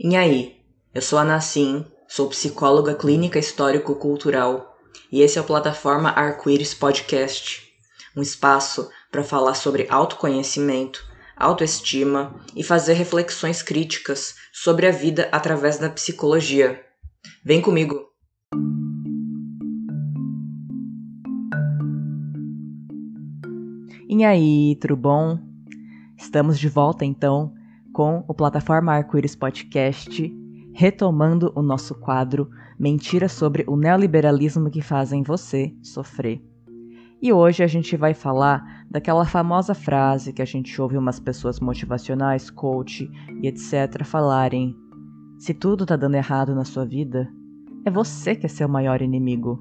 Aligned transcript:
E 0.00 0.14
aí, 0.14 0.54
eu 0.94 1.02
sou 1.02 1.18
a 1.18 1.24
Nassim, 1.24 1.84
sou 2.06 2.28
psicóloga 2.28 2.94
clínica 2.94 3.36
histórico-cultural 3.36 4.78
e 5.10 5.22
esse 5.22 5.38
é 5.38 5.40
o 5.40 5.44
Plataforma 5.44 6.10
Arco-Íris 6.10 6.72
Podcast, 6.72 7.64
um 8.16 8.22
espaço 8.22 8.88
para 9.10 9.24
falar 9.24 9.54
sobre 9.54 9.88
autoconhecimento, 9.90 11.04
autoestima 11.36 12.32
e 12.54 12.62
fazer 12.62 12.92
reflexões 12.92 13.60
críticas 13.60 14.36
sobre 14.52 14.86
a 14.86 14.92
vida 14.92 15.28
através 15.32 15.78
da 15.78 15.90
psicologia. 15.90 16.80
Vem 17.44 17.60
comigo! 17.60 18.06
E 24.08 24.24
aí, 24.24 24.76
tudo 24.80 24.96
bom? 24.96 25.40
Estamos 26.16 26.56
de 26.56 26.68
volta 26.68 27.04
então 27.04 27.57
com 27.98 28.22
o 28.28 28.32
Plataforma 28.32 28.92
Arco-Íris 28.92 29.34
Podcast, 29.34 30.32
retomando 30.72 31.52
o 31.56 31.60
nosso 31.60 31.96
quadro 31.96 32.48
Mentiras 32.78 33.32
sobre 33.32 33.64
o 33.66 33.76
neoliberalismo 33.76 34.70
que 34.70 34.80
fazem 34.80 35.24
você 35.24 35.74
sofrer. 35.82 36.40
E 37.20 37.32
hoje 37.32 37.64
a 37.64 37.66
gente 37.66 37.96
vai 37.96 38.14
falar 38.14 38.84
daquela 38.88 39.24
famosa 39.24 39.74
frase 39.74 40.32
que 40.32 40.40
a 40.40 40.44
gente 40.44 40.80
ouve 40.80 40.96
umas 40.96 41.18
pessoas 41.18 41.58
motivacionais, 41.58 42.50
coach 42.50 43.10
e 43.42 43.48
etc. 43.48 44.04
falarem: 44.04 44.76
se 45.36 45.52
tudo 45.52 45.84
tá 45.84 45.96
dando 45.96 46.14
errado 46.14 46.54
na 46.54 46.64
sua 46.64 46.84
vida, 46.84 47.28
é 47.84 47.90
você 47.90 48.36
que 48.36 48.46
é 48.46 48.48
seu 48.48 48.68
maior 48.68 49.02
inimigo. 49.02 49.60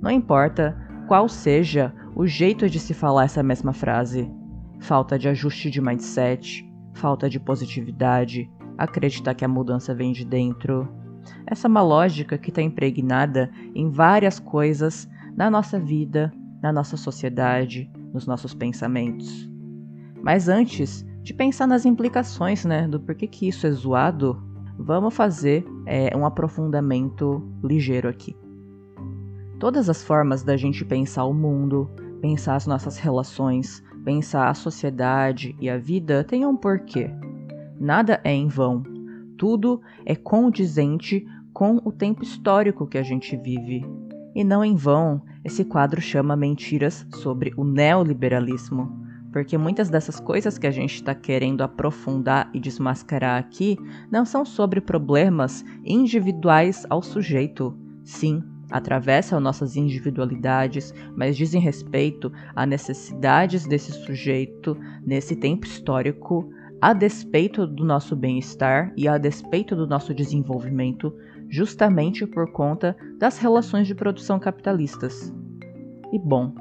Não 0.00 0.12
importa 0.12 0.78
qual 1.08 1.28
seja 1.28 1.92
o 2.14 2.28
jeito 2.28 2.70
de 2.70 2.78
se 2.78 2.94
falar 2.94 3.24
essa 3.24 3.42
mesma 3.42 3.72
frase, 3.72 4.30
falta 4.78 5.18
de 5.18 5.28
ajuste 5.28 5.68
de 5.68 5.80
mindset, 5.80 6.64
falta 6.94 7.28
de 7.28 7.38
positividade, 7.38 8.50
acreditar 8.78 9.34
que 9.34 9.44
a 9.44 9.48
mudança 9.48 9.94
vem 9.94 10.12
de 10.12 10.24
dentro. 10.24 10.88
Essa 11.46 11.66
é 11.66 11.70
uma 11.70 11.82
lógica 11.82 12.38
que 12.38 12.50
está 12.50 12.62
impregnada 12.62 13.50
em 13.74 13.90
várias 13.90 14.38
coisas 14.38 15.08
na 15.36 15.50
nossa 15.50 15.78
vida, 15.78 16.32
na 16.62 16.72
nossa 16.72 16.96
sociedade, 16.96 17.90
nos 18.12 18.26
nossos 18.26 18.54
pensamentos. 18.54 19.50
Mas 20.22 20.48
antes 20.48 21.04
de 21.22 21.34
pensar 21.34 21.66
nas 21.66 21.84
implicações, 21.84 22.64
né, 22.64 22.88
do 22.88 22.98
porquê 22.98 23.26
que 23.26 23.48
isso 23.48 23.66
é 23.66 23.70
zoado, 23.70 24.42
vamos 24.78 25.14
fazer 25.14 25.64
é, 25.86 26.16
um 26.16 26.24
aprofundamento 26.24 27.46
ligeiro 27.62 28.08
aqui. 28.08 28.36
Todas 29.60 29.90
as 29.90 30.02
formas 30.02 30.42
da 30.42 30.56
gente 30.56 30.84
pensar 30.84 31.24
o 31.24 31.34
mundo, 31.34 31.90
pensar 32.20 32.56
as 32.56 32.66
nossas 32.66 32.96
relações, 32.96 33.83
pensar 34.04 34.48
a 34.48 34.54
sociedade 34.54 35.56
e 35.58 35.68
a 35.70 35.78
vida 35.78 36.22
têm 36.22 36.46
um 36.46 36.56
porquê. 36.56 37.10
Nada 37.80 38.20
é 38.22 38.32
em 38.32 38.46
vão. 38.46 38.82
Tudo 39.38 39.80
é 40.04 40.14
condizente 40.14 41.26
com 41.52 41.80
o 41.84 41.90
tempo 41.90 42.22
histórico 42.22 42.86
que 42.86 42.98
a 42.98 43.02
gente 43.02 43.36
vive. 43.36 43.84
E 44.34 44.44
não 44.44 44.64
em 44.64 44.76
vão, 44.76 45.22
esse 45.44 45.64
quadro 45.64 46.00
chama 46.00 46.36
Mentiras 46.36 47.06
sobre 47.14 47.52
o 47.56 47.64
Neoliberalismo, 47.64 48.92
porque 49.32 49.56
muitas 49.56 49.88
dessas 49.88 50.20
coisas 50.20 50.58
que 50.58 50.66
a 50.66 50.70
gente 50.70 50.94
está 50.94 51.14
querendo 51.14 51.62
aprofundar 51.62 52.50
e 52.52 52.60
desmascarar 52.60 53.38
aqui 53.38 53.78
não 54.10 54.24
são 54.24 54.44
sobre 54.44 54.80
problemas 54.80 55.64
individuais 55.84 56.84
ao 56.90 57.02
sujeito, 57.02 57.76
sim 58.04 58.42
atravessam 58.70 59.40
nossas 59.40 59.76
individualidades, 59.76 60.94
mas 61.16 61.36
dizem 61.36 61.60
respeito 61.60 62.32
a 62.54 62.66
necessidades 62.66 63.66
desse 63.66 63.92
sujeito 63.92 64.76
nesse 65.04 65.36
tempo 65.36 65.66
histórico, 65.66 66.50
a 66.80 66.92
despeito 66.92 67.66
do 67.66 67.84
nosso 67.84 68.14
bem-estar 68.14 68.92
e 68.96 69.08
a 69.08 69.16
despeito 69.16 69.74
do 69.74 69.86
nosso 69.86 70.12
desenvolvimento, 70.12 71.14
justamente 71.48 72.26
por 72.26 72.50
conta 72.52 72.96
das 73.18 73.38
relações 73.38 73.86
de 73.86 73.94
produção 73.94 74.38
capitalistas. 74.38 75.32
E 76.12 76.18
bom, 76.18 76.54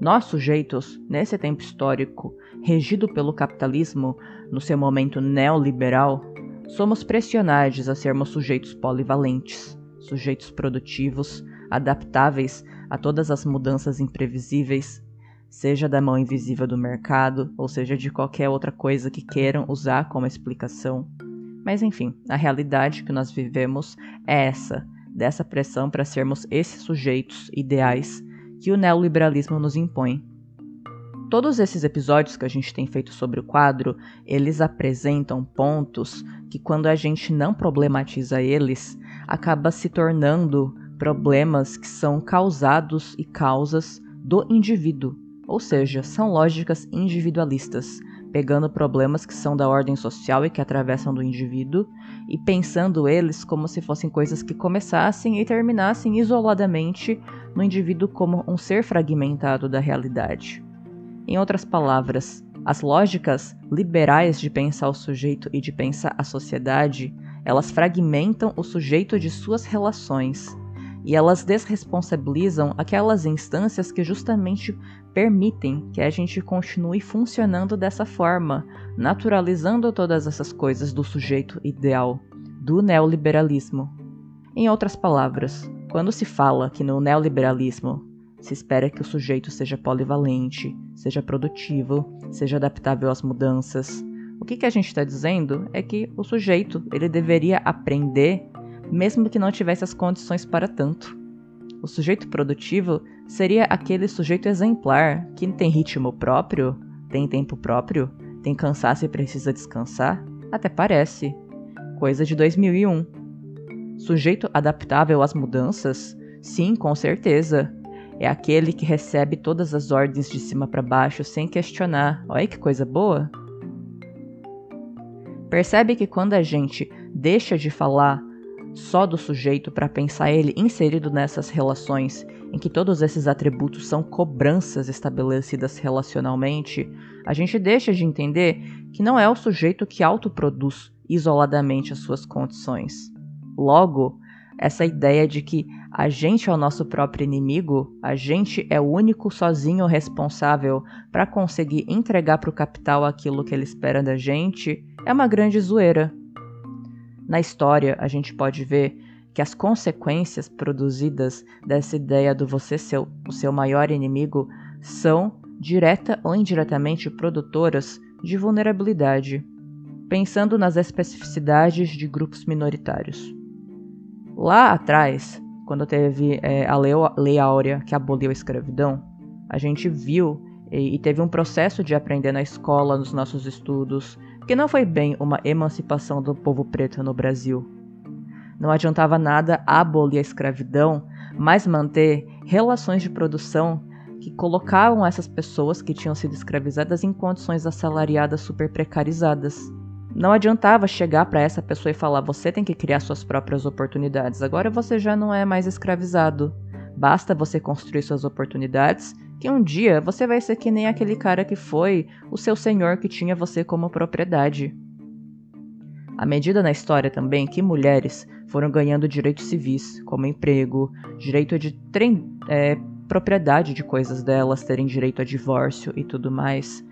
nós 0.00 0.24
sujeitos, 0.24 1.00
nesse 1.08 1.36
tempo 1.38 1.62
histórico, 1.62 2.34
regido 2.62 3.12
pelo 3.12 3.32
capitalismo, 3.32 4.16
no 4.50 4.60
seu 4.60 4.76
momento 4.76 5.20
neoliberal, 5.20 6.24
somos 6.68 7.04
pressionados 7.04 7.88
a 7.88 7.94
sermos 7.94 8.30
sujeitos 8.30 8.74
polivalentes, 8.74 9.78
sujeitos 10.06 10.50
produtivos, 10.50 11.44
adaptáveis 11.70 12.64
a 12.88 12.98
todas 12.98 13.30
as 13.30 13.44
mudanças 13.44 14.00
imprevisíveis, 14.00 15.02
seja 15.48 15.88
da 15.88 16.00
mão 16.00 16.18
invisível 16.18 16.66
do 16.66 16.76
mercado, 16.76 17.52
ou 17.56 17.68
seja 17.68 17.96
de 17.96 18.10
qualquer 18.10 18.48
outra 18.48 18.72
coisa 18.72 19.10
que 19.10 19.22
queiram 19.22 19.64
usar 19.68 20.08
como 20.08 20.26
explicação. 20.26 21.08
Mas 21.64 21.82
enfim, 21.82 22.14
a 22.28 22.36
realidade 22.36 23.04
que 23.04 23.12
nós 23.12 23.30
vivemos 23.30 23.96
é 24.26 24.46
essa, 24.46 24.86
dessa 25.14 25.44
pressão 25.44 25.88
para 25.88 26.04
sermos 26.04 26.46
esses 26.50 26.82
sujeitos 26.82 27.50
ideais 27.54 28.22
que 28.60 28.70
o 28.70 28.76
neoliberalismo 28.76 29.58
nos 29.58 29.76
impõe. 29.76 30.24
Todos 31.30 31.58
esses 31.58 31.84
episódios 31.84 32.36
que 32.36 32.44
a 32.44 32.48
gente 32.48 32.72
tem 32.72 32.86
feito 32.86 33.12
sobre 33.12 33.40
o 33.40 33.42
quadro, 33.42 33.96
eles 34.26 34.60
apresentam 34.60 35.42
pontos 35.42 36.24
que 36.50 36.58
quando 36.58 36.86
a 36.86 36.94
gente 36.94 37.32
não 37.32 37.52
problematiza 37.52 38.40
eles, 38.42 38.98
acaba 39.26 39.70
se 39.70 39.88
tornando 39.88 40.74
problemas 40.98 41.76
que 41.76 41.86
são 41.86 42.20
causados 42.20 43.14
e 43.18 43.24
causas 43.24 44.00
do 44.24 44.46
indivíduo, 44.50 45.16
ou 45.46 45.60
seja, 45.60 46.02
são 46.02 46.30
lógicas 46.30 46.88
individualistas, 46.92 48.00
pegando 48.32 48.68
problemas 48.70 49.26
que 49.26 49.34
são 49.34 49.56
da 49.56 49.68
ordem 49.68 49.94
social 49.94 50.44
e 50.44 50.50
que 50.50 50.60
atravessam 50.60 51.14
do 51.14 51.22
indivíduo 51.22 51.86
e 52.28 52.38
pensando 52.38 53.06
eles 53.06 53.44
como 53.44 53.68
se 53.68 53.80
fossem 53.80 54.10
coisas 54.10 54.42
que 54.42 54.54
começassem 54.54 55.40
e 55.40 55.44
terminassem 55.44 56.18
isoladamente 56.18 57.20
no 57.54 57.62
indivíduo 57.62 58.08
como 58.08 58.42
um 58.48 58.56
ser 58.56 58.82
fragmentado 58.82 59.68
da 59.68 59.78
realidade. 59.78 60.64
Em 61.28 61.38
outras 61.38 61.64
palavras, 61.64 62.44
as 62.64 62.80
lógicas 62.80 63.54
liberais 63.70 64.40
de 64.40 64.48
pensar 64.48 64.88
o 64.88 64.94
sujeito 64.94 65.50
e 65.52 65.60
de 65.60 65.70
pensar 65.70 66.14
a 66.16 66.24
sociedade, 66.24 67.14
elas 67.44 67.70
fragmentam 67.70 68.52
o 68.56 68.62
sujeito 68.62 69.18
de 69.18 69.30
suas 69.30 69.64
relações 69.64 70.56
e 71.04 71.14
elas 71.14 71.44
desresponsabilizam 71.44 72.74
aquelas 72.78 73.26
instâncias 73.26 73.92
que 73.92 74.02
justamente 74.02 74.76
permitem 75.12 75.90
que 75.92 76.00
a 76.00 76.08
gente 76.08 76.40
continue 76.40 77.00
funcionando 77.00 77.76
dessa 77.76 78.06
forma, 78.06 78.66
naturalizando 78.96 79.92
todas 79.92 80.26
essas 80.26 80.52
coisas 80.52 80.92
do 80.92 81.04
sujeito 81.04 81.60
ideal, 81.62 82.18
do 82.60 82.80
neoliberalismo. 82.80 83.92
Em 84.56 84.68
outras 84.70 84.96
palavras, 84.96 85.70
quando 85.90 86.10
se 86.10 86.24
fala 86.24 86.70
que 86.70 86.82
no 86.82 87.00
neoliberalismo 87.00 88.02
se 88.40 88.54
espera 88.54 88.90
que 88.90 89.02
o 89.02 89.04
sujeito 89.04 89.50
seja 89.50 89.76
polivalente, 89.76 90.76
seja 90.94 91.22
produtivo, 91.22 92.18
seja 92.30 92.56
adaptável 92.56 93.10
às 93.10 93.22
mudanças, 93.22 94.04
o 94.40 94.44
que, 94.44 94.56
que 94.56 94.66
a 94.66 94.70
gente 94.70 94.86
está 94.86 95.04
dizendo 95.04 95.68
é 95.72 95.82
que 95.82 96.10
o 96.16 96.24
sujeito 96.24 96.82
ele 96.92 97.08
deveria 97.08 97.58
aprender 97.58 98.48
mesmo 98.90 99.28
que 99.28 99.38
não 99.38 99.50
tivesse 99.50 99.84
as 99.84 99.94
condições 99.94 100.44
para 100.44 100.68
tanto. 100.68 101.16
O 101.82 101.86
sujeito 101.86 102.28
produtivo 102.28 103.02
seria 103.26 103.64
aquele 103.64 104.08
sujeito 104.08 104.48
exemplar 104.48 105.26
que 105.36 105.46
tem 105.52 105.70
ritmo 105.70 106.12
próprio, 106.12 106.78
tem 107.10 107.28
tempo 107.28 107.56
próprio, 107.56 108.10
tem 108.42 108.54
cansaço 108.54 109.04
e 109.04 109.08
precisa 109.08 109.52
descansar? 109.52 110.24
Até 110.50 110.68
parece. 110.68 111.34
Coisa 111.98 112.24
de 112.24 112.34
2001. 112.34 113.06
Sujeito 113.98 114.48
adaptável 114.52 115.22
às 115.22 115.34
mudanças? 115.34 116.16
Sim, 116.42 116.74
com 116.76 116.94
certeza. 116.94 117.74
É 118.18 118.28
aquele 118.28 118.72
que 118.72 118.84
recebe 118.84 119.36
todas 119.36 119.74
as 119.74 119.90
ordens 119.90 120.30
de 120.30 120.38
cima 120.38 120.66
para 120.68 120.82
baixo 120.82 121.24
sem 121.24 121.48
questionar. 121.48 122.24
Olha 122.28 122.46
que 122.46 122.58
coisa 122.58 122.84
boa! 122.84 123.30
Percebe 125.54 125.94
que 125.94 126.08
quando 126.08 126.32
a 126.32 126.42
gente 126.42 126.90
deixa 127.14 127.56
de 127.56 127.70
falar 127.70 128.20
só 128.74 129.06
do 129.06 129.16
sujeito 129.16 129.70
para 129.70 129.88
pensar 129.88 130.32
ele 130.32 130.52
inserido 130.56 131.12
nessas 131.12 131.48
relações 131.48 132.26
em 132.52 132.58
que 132.58 132.68
todos 132.68 133.02
esses 133.02 133.28
atributos 133.28 133.86
são 133.86 134.02
cobranças 134.02 134.88
estabelecidas 134.88 135.78
relacionalmente, 135.78 136.90
a 137.24 137.32
gente 137.32 137.56
deixa 137.56 137.92
de 137.92 138.04
entender 138.04 138.60
que 138.92 139.00
não 139.00 139.16
é 139.16 139.28
o 139.28 139.36
sujeito 139.36 139.86
que 139.86 140.02
autoproduz 140.02 140.92
isoladamente 141.08 141.92
as 141.92 142.00
suas 142.00 142.26
condições. 142.26 143.12
Logo, 143.56 144.18
essa 144.58 144.84
ideia 144.84 145.26
de 145.28 145.40
que 145.40 145.68
a 145.92 146.08
gente 146.08 146.50
é 146.50 146.52
o 146.52 146.56
nosso 146.56 146.84
próprio 146.84 147.22
inimigo, 147.22 147.96
a 148.02 148.16
gente 148.16 148.66
é 148.68 148.80
o 148.80 148.90
único 148.90 149.30
sozinho 149.30 149.86
responsável 149.86 150.82
para 151.12 151.28
conseguir 151.28 151.84
entregar 151.88 152.38
para 152.38 152.50
o 152.50 152.52
capital 152.52 153.04
aquilo 153.04 153.44
que 153.44 153.54
ele 153.54 153.62
espera 153.62 154.02
da 154.02 154.16
gente, 154.16 154.84
é 155.06 155.12
uma 155.12 155.26
grande 155.26 155.60
zoeira. 155.60 156.12
Na 157.28 157.40
história, 157.40 157.96
a 157.98 158.08
gente 158.08 158.34
pode 158.34 158.64
ver 158.64 158.98
que 159.32 159.42
as 159.42 159.54
consequências 159.54 160.48
produzidas 160.48 161.44
dessa 161.66 161.96
ideia 161.96 162.34
do 162.34 162.46
você 162.46 162.78
ser 162.78 162.98
o 162.98 163.32
seu 163.32 163.52
maior 163.52 163.90
inimigo 163.90 164.48
são, 164.80 165.32
direta 165.58 166.20
ou 166.22 166.34
indiretamente, 166.34 167.10
produtoras 167.10 168.00
de 168.22 168.36
vulnerabilidade. 168.36 169.44
pensando 170.08 170.58
nas 170.58 170.76
especificidades 170.76 171.88
de 171.88 172.06
grupos 172.06 172.44
minoritários. 172.44 173.34
Lá 174.36 174.70
atrás, 174.70 175.42
quando 175.66 175.86
teve 175.86 176.38
é, 176.42 176.66
a 176.66 176.76
Lei 177.16 177.38
Áurea 177.38 177.80
que 177.80 177.94
aboliu 177.94 178.28
a 178.30 178.32
escravidão, 178.32 179.02
a 179.48 179.58
gente 179.58 179.88
viu 179.88 180.40
e, 180.74 180.96
e 180.96 180.98
teve 180.98 181.22
um 181.22 181.28
processo 181.28 181.84
de 181.84 181.94
aprender 181.94 182.32
na 182.32 182.42
escola, 182.42 182.98
nos 182.98 183.12
nossos 183.12 183.46
estudos, 183.46 184.18
que 184.46 184.56
não 184.56 184.66
foi 184.66 184.84
bem 184.84 185.16
uma 185.20 185.40
emancipação 185.44 186.20
do 186.20 186.34
povo 186.34 186.64
preto 186.64 187.02
no 187.02 187.14
Brasil. 187.14 187.64
Não 188.58 188.70
adiantava 188.70 189.18
nada 189.18 189.62
abolir 189.66 190.18
a 190.18 190.22
escravidão, 190.22 191.06
mas 191.38 191.66
manter 191.66 192.26
relações 192.44 193.02
de 193.02 193.10
produção 193.10 193.82
que 194.20 194.30
colocavam 194.32 195.04
essas 195.06 195.28
pessoas 195.28 195.80
que 195.80 195.94
tinham 195.94 196.14
sido 196.14 196.34
escravizadas 196.34 197.04
em 197.04 197.12
condições 197.12 197.66
assalariadas 197.66 198.40
super 198.40 198.70
precarizadas. 198.70 199.58
Não 200.14 200.32
adiantava 200.32 200.86
chegar 200.86 201.26
para 201.26 201.40
essa 201.40 201.60
pessoa 201.60 201.90
e 201.90 201.94
falar: 201.94 202.20
você 202.20 202.50
tem 202.52 202.64
que 202.64 202.74
criar 202.74 203.00
suas 203.00 203.24
próprias 203.24 203.66
oportunidades, 203.66 204.42
agora 204.42 204.70
você 204.70 204.98
já 204.98 205.16
não 205.16 205.34
é 205.34 205.44
mais 205.44 205.66
escravizado. 205.66 206.54
Basta 206.96 207.34
você 207.34 207.58
construir 207.58 208.02
suas 208.02 208.24
oportunidades, 208.24 209.14
que 209.44 209.50
um 209.50 209.62
dia 209.62 210.00
você 210.00 210.26
vai 210.26 210.40
ser 210.40 210.56
que 210.56 210.70
nem 210.70 210.86
aquele 210.86 211.14
cara 211.14 211.44
que 211.44 211.54
foi 211.54 212.06
o 212.30 212.38
seu 212.38 212.56
senhor 212.56 212.96
que 212.96 213.06
tinha 213.06 213.36
você 213.36 213.62
como 213.62 213.90
propriedade. 213.90 214.74
À 216.16 216.24
medida 216.24 216.62
na 216.62 216.70
história 216.70 217.10
também 217.10 217.46
que 217.46 217.60
mulheres 217.60 218.26
foram 218.48 218.70
ganhando 218.70 219.06
direitos 219.06 219.44
civis, 219.44 220.02
como 220.04 220.24
emprego, 220.24 220.90
direito 221.18 221.58
de 221.58 221.78
é, 222.48 222.78
propriedade 223.06 223.74
de 223.74 223.84
coisas 223.84 224.22
delas, 224.22 224.64
terem 224.64 224.86
direito 224.86 225.20
a 225.20 225.26
divórcio 225.26 225.92
e 225.94 226.04
tudo 226.04 226.30
mais, 226.30 226.82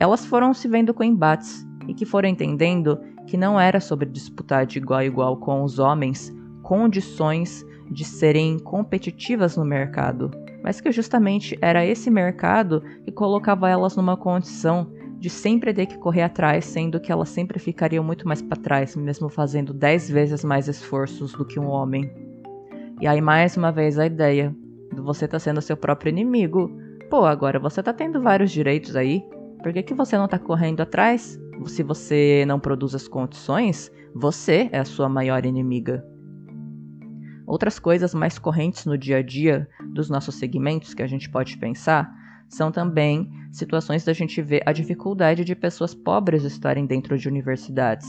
elas 0.00 0.26
foram 0.26 0.52
se 0.52 0.66
vendo 0.66 0.92
com 0.92 1.04
embates 1.04 1.64
e 1.86 1.94
que 1.94 2.04
foram 2.04 2.28
entendendo 2.28 2.98
que 3.24 3.36
não 3.36 3.60
era 3.60 3.78
sobre 3.78 4.08
disputar 4.08 4.66
de 4.66 4.78
igual 4.78 4.98
a 4.98 5.04
igual 5.04 5.36
com 5.36 5.62
os 5.62 5.78
homens 5.78 6.34
condições 6.60 7.64
de 7.88 8.04
serem 8.04 8.58
competitivas 8.58 9.56
no 9.56 9.64
mercado, 9.64 10.32
mas 10.64 10.80
que 10.80 10.90
justamente 10.90 11.58
era 11.60 11.84
esse 11.84 12.10
mercado 12.10 12.82
que 13.04 13.12
colocava 13.12 13.68
elas 13.68 13.94
numa 13.94 14.16
condição 14.16 14.90
de 15.18 15.28
sempre 15.28 15.74
ter 15.74 15.84
que 15.84 15.98
correr 15.98 16.22
atrás, 16.22 16.64
sendo 16.64 16.98
que 16.98 17.12
elas 17.12 17.28
sempre 17.28 17.58
ficariam 17.58 18.02
muito 18.02 18.26
mais 18.26 18.40
para 18.40 18.56
trás, 18.56 18.96
mesmo 18.96 19.28
fazendo 19.28 19.74
10 19.74 20.08
vezes 20.08 20.42
mais 20.42 20.66
esforços 20.66 21.32
do 21.32 21.44
que 21.44 21.60
um 21.60 21.68
homem. 21.68 22.10
E 22.98 23.06
aí 23.06 23.20
mais 23.20 23.58
uma 23.58 23.70
vez 23.70 23.98
a 23.98 24.06
ideia 24.06 24.56
você 24.96 25.28
tá 25.28 25.38
sendo 25.38 25.60
seu 25.60 25.76
próprio 25.76 26.08
inimigo. 26.08 26.70
Pô, 27.10 27.26
agora 27.26 27.58
você 27.58 27.82
tá 27.82 27.92
tendo 27.92 28.22
vários 28.22 28.50
direitos 28.50 28.96
aí. 28.96 29.22
Por 29.62 29.70
que, 29.70 29.82
que 29.82 29.94
você 29.94 30.16
não 30.16 30.28
tá 30.28 30.38
correndo 30.38 30.80
atrás? 30.80 31.38
Se 31.66 31.82
você 31.82 32.44
não 32.46 32.58
produz 32.58 32.94
as 32.94 33.06
condições, 33.06 33.92
você 34.14 34.70
é 34.72 34.78
a 34.78 34.84
sua 34.84 35.10
maior 35.10 35.44
inimiga. 35.44 36.02
Outras 37.46 37.78
coisas 37.78 38.14
mais 38.14 38.38
correntes 38.38 38.86
no 38.86 38.96
dia 38.96 39.18
a 39.18 39.22
dia 39.22 39.68
dos 39.92 40.08
nossos 40.08 40.36
segmentos 40.36 40.94
que 40.94 41.02
a 41.02 41.06
gente 41.06 41.28
pode 41.28 41.56
pensar 41.58 42.12
são 42.48 42.70
também 42.70 43.30
situações 43.50 44.04
da 44.04 44.12
gente 44.12 44.40
ver 44.40 44.62
a 44.66 44.72
dificuldade 44.72 45.44
de 45.44 45.54
pessoas 45.54 45.94
pobres 45.94 46.44
estarem 46.44 46.86
dentro 46.86 47.18
de 47.18 47.28
universidades 47.28 48.08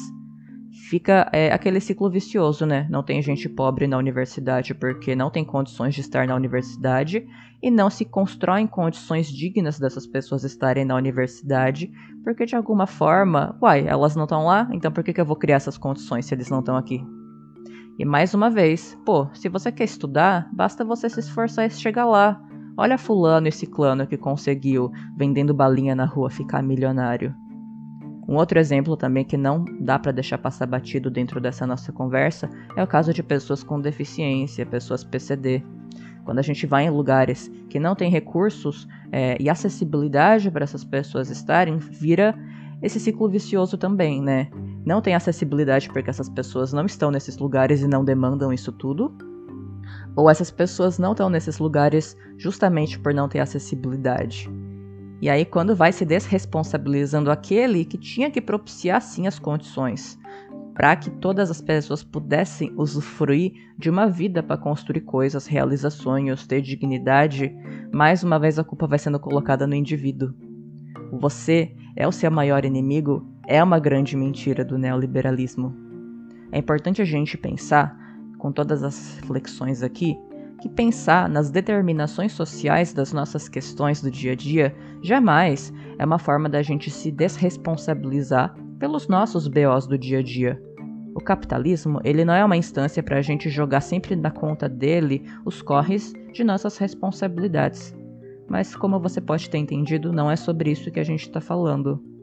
fica 0.76 1.30
é, 1.32 1.52
aquele 1.52 1.80
ciclo 1.80 2.10
vicioso, 2.10 2.66
né? 2.66 2.86
Não 2.90 3.02
tem 3.02 3.22
gente 3.22 3.48
pobre 3.48 3.88
na 3.88 3.98
universidade 3.98 4.74
porque 4.74 5.16
não 5.16 5.30
tem 5.30 5.44
condições 5.44 5.96
de 5.96 6.02
estar 6.02 6.28
na 6.28 6.36
universidade 6.36 7.26
e 7.62 7.72
não 7.72 7.90
se 7.90 8.06
constroem 8.06 8.68
condições 8.68 9.28
dignas 9.28 9.80
dessas 9.80 10.06
pessoas 10.06 10.44
estarem 10.44 10.86
na 10.86 10.96
universidade 10.96 11.92
porque 12.24 12.46
de 12.46 12.56
alguma 12.56 12.88
forma, 12.88 13.58
uai, 13.62 13.88
elas 13.88 14.16
não 14.16 14.24
estão 14.24 14.46
lá, 14.46 14.68
então 14.72 14.92
por 14.92 15.04
que, 15.04 15.14
que 15.14 15.22
eu 15.22 15.26
vou 15.26 15.36
criar 15.36 15.58
essas 15.58 15.78
condições 15.78 16.26
se 16.26 16.34
eles 16.34 16.50
não 16.50 16.60
estão 16.60 16.76
aqui? 16.76 17.02
E 17.98 18.04
mais 18.04 18.34
uma 18.34 18.50
vez, 18.50 18.98
pô, 19.06 19.28
se 19.34 19.48
você 19.48 19.72
quer 19.72 19.86
estudar, 19.86 20.50
basta 20.52 20.84
você 20.84 21.10
se 21.10 21.22
esforçar 21.22 21.66
e 21.66 21.70
chegar 21.70 22.06
lá. 22.06 22.42
Olha 22.76 22.98
fulano 22.98 23.48
e 23.48 23.52
ciclano 23.52 24.06
que 24.06 24.18
conseguiu, 24.18 24.92
vendendo 25.16 25.54
balinha 25.54 25.96
na 25.96 26.04
rua, 26.04 26.30
ficar 26.30 26.62
milionário. 26.62 27.34
Um 28.28 28.36
outro 28.36 28.60
exemplo 28.60 28.98
também 28.98 29.24
que 29.24 29.38
não 29.38 29.64
dá 29.80 29.98
para 29.98 30.12
deixar 30.12 30.38
passar 30.38 30.66
batido 30.66 31.10
dentro 31.10 31.40
dessa 31.40 31.66
nossa 31.66 31.94
conversa 31.94 32.50
é 32.76 32.84
o 32.84 32.88
caso 32.88 33.14
de 33.14 33.24
pessoas 33.24 33.64
com 33.64 33.80
deficiência, 33.80 34.66
pessoas 34.66 35.04
PCD. 35.04 35.64
Quando 36.26 36.40
a 36.40 36.42
gente 36.42 36.66
vai 36.66 36.86
em 36.86 36.90
lugares 36.90 37.50
que 37.70 37.80
não 37.80 37.96
tem 37.96 38.10
recursos 38.10 38.88
é, 39.10 39.38
e 39.40 39.50
acessibilidade 39.50 40.52
para 40.52 40.64
essas 40.64 40.84
pessoas 40.84 41.30
estarem, 41.30 41.78
vira 41.78 42.36
esse 42.82 43.00
ciclo 43.00 43.30
vicioso 43.30 43.78
também, 43.78 44.22
né? 44.22 44.50
Não 44.86 45.02
tem 45.02 45.16
acessibilidade 45.16 45.90
porque 45.90 46.10
essas 46.10 46.30
pessoas 46.30 46.72
não 46.72 46.86
estão 46.86 47.10
nesses 47.10 47.38
lugares 47.38 47.82
e 47.82 47.88
não 47.88 48.06
demandam 48.06 48.54
isso 48.54 48.72
tudo, 48.72 49.12
ou 50.16 50.30
essas 50.30 50.52
pessoas 50.52 51.00
não 51.00 51.12
estão 51.12 51.30
nesses 51.30 51.58
lugares 51.58 52.16
justamente 52.38 53.00
por 53.00 53.14
não 53.14 53.28
ter 53.28 53.40
acessibilidade. 53.40 54.50
E 55.22 55.30
aí, 55.30 55.44
quando 55.44 55.76
vai 55.76 55.92
se 55.92 56.06
desresponsabilizando 56.06 57.32
aquele 57.32 57.84
que 57.84 57.98
tinha 57.98 58.30
que 58.30 58.42
propiciar 58.42 59.02
sim 59.02 59.28
as 59.28 59.40
condições 59.40 60.20
para 60.76 60.94
que 60.98 61.10
todas 61.10 61.50
as 61.50 61.62
pessoas 61.62 62.04
pudessem 62.04 62.72
usufruir 62.76 63.54
de 63.80 63.90
uma 63.90 64.08
vida 64.08 64.44
para 64.44 64.58
construir 64.58 65.02
coisas, 65.02 65.48
realizar 65.48 65.90
sonhos, 65.90 66.46
ter 66.46 66.62
dignidade, 66.62 67.56
mais 67.94 68.24
uma 68.24 68.38
vez 68.38 68.60
a 68.60 68.64
culpa 68.64 68.86
vai 68.86 69.00
sendo 69.00 69.18
colocada 69.18 69.66
no 69.66 69.74
indivíduo. 69.74 70.34
Você 71.14 71.74
é 71.96 72.06
o 72.06 72.12
seu 72.12 72.30
maior 72.30 72.66
inimigo 72.66 73.26
é 73.48 73.64
uma 73.64 73.80
grande 73.80 74.16
mentira 74.16 74.64
do 74.64 74.78
neoliberalismo. 74.78 75.76
É 76.52 76.60
importante 76.60 77.02
a 77.02 77.06
gente 77.06 77.38
pensar, 77.38 77.98
com 78.38 78.52
todas 78.52 78.84
as 78.84 79.18
reflexões 79.18 79.84
aqui, 79.84 80.18
que 80.62 80.70
pensar 80.70 81.30
nas 81.30 81.52
determinações 81.52 82.32
sociais 82.32 82.94
das 82.94 83.14
nossas 83.14 83.48
questões 83.50 84.02
do 84.02 84.10
dia 84.10 84.32
a 84.32 84.36
dia 84.36 84.76
jamais 85.02 85.74
é 85.98 86.06
uma 86.06 86.18
forma 86.18 86.50
da 86.50 86.62
gente 86.62 86.90
se 86.90 87.12
desresponsabilizar 87.12 88.56
pelos 88.80 89.08
nossos 89.08 89.48
BOs 89.48 89.86
do 89.88 89.98
dia 89.98 90.20
a 90.20 90.24
dia. 90.24 90.62
O 91.14 91.22
capitalismo, 91.22 92.00
ele 92.04 92.26
não 92.26 92.34
é 92.34 92.44
uma 92.44 92.58
instância 92.58 93.02
para 93.02 93.18
a 93.18 93.22
gente 93.22 93.50
jogar 93.50 93.82
sempre 93.82 94.16
na 94.16 94.32
conta 94.32 94.68
dele 94.68 95.24
os 95.46 95.62
corres 95.62 96.14
de 96.34 96.44
nossas 96.44 96.78
responsabilidades. 96.78 97.96
Mas 98.48 98.76
como 98.76 99.00
você 99.00 99.22
pode 99.22 99.50
ter 99.50 99.58
entendido, 99.58 100.12
não 100.12 100.30
é 100.30 100.36
sobre 100.36 100.72
isso 100.72 100.92
que 100.92 101.00
a 101.00 101.06
gente 101.06 101.22
está 101.22 101.40
falando. 101.40 102.15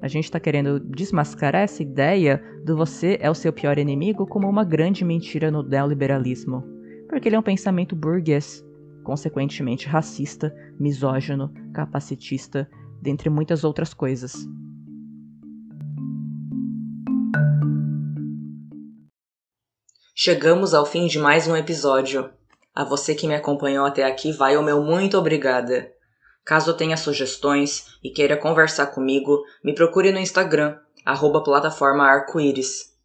A 0.00 0.08
gente 0.08 0.24
está 0.24 0.38
querendo 0.38 0.78
desmascarar 0.78 1.62
essa 1.62 1.82
ideia 1.82 2.42
do 2.64 2.76
você 2.76 3.18
é 3.20 3.30
o 3.30 3.34
seu 3.34 3.52
pior 3.52 3.78
inimigo 3.78 4.26
como 4.26 4.48
uma 4.48 4.64
grande 4.64 5.04
mentira 5.04 5.50
no 5.50 5.62
neoliberalismo 5.62 6.78
porque 7.08 7.28
ele 7.28 7.36
é 7.36 7.38
um 7.38 7.42
pensamento 7.42 7.96
burguês, 7.96 8.64
consequentemente 9.02 9.88
racista, 9.88 10.54
misógino, 10.78 11.52
capacitista, 11.72 12.68
dentre 13.00 13.30
muitas 13.30 13.64
outras 13.64 13.94
coisas. 13.94 14.34
Chegamos 20.14 20.74
ao 20.74 20.84
fim 20.84 21.06
de 21.06 21.18
mais 21.18 21.46
um 21.48 21.56
episódio. 21.56 22.30
A 22.74 22.84
você 22.84 23.14
que 23.14 23.26
me 23.26 23.34
acompanhou 23.34 23.86
até 23.86 24.04
aqui, 24.04 24.32
vai 24.32 24.56
o 24.56 24.62
meu 24.62 24.82
muito 24.82 25.16
obrigada. 25.16 25.90
Caso 26.48 26.72
tenha 26.72 26.96
sugestões 26.96 27.98
e 28.02 28.08
queira 28.08 28.34
conversar 28.34 28.86
comigo, 28.86 29.44
me 29.62 29.74
procure 29.74 30.10
no 30.10 30.18
Instagram, 30.18 30.78
arroba 31.04 31.42
plataforma 31.42 32.04
arco-íris. 32.04 32.96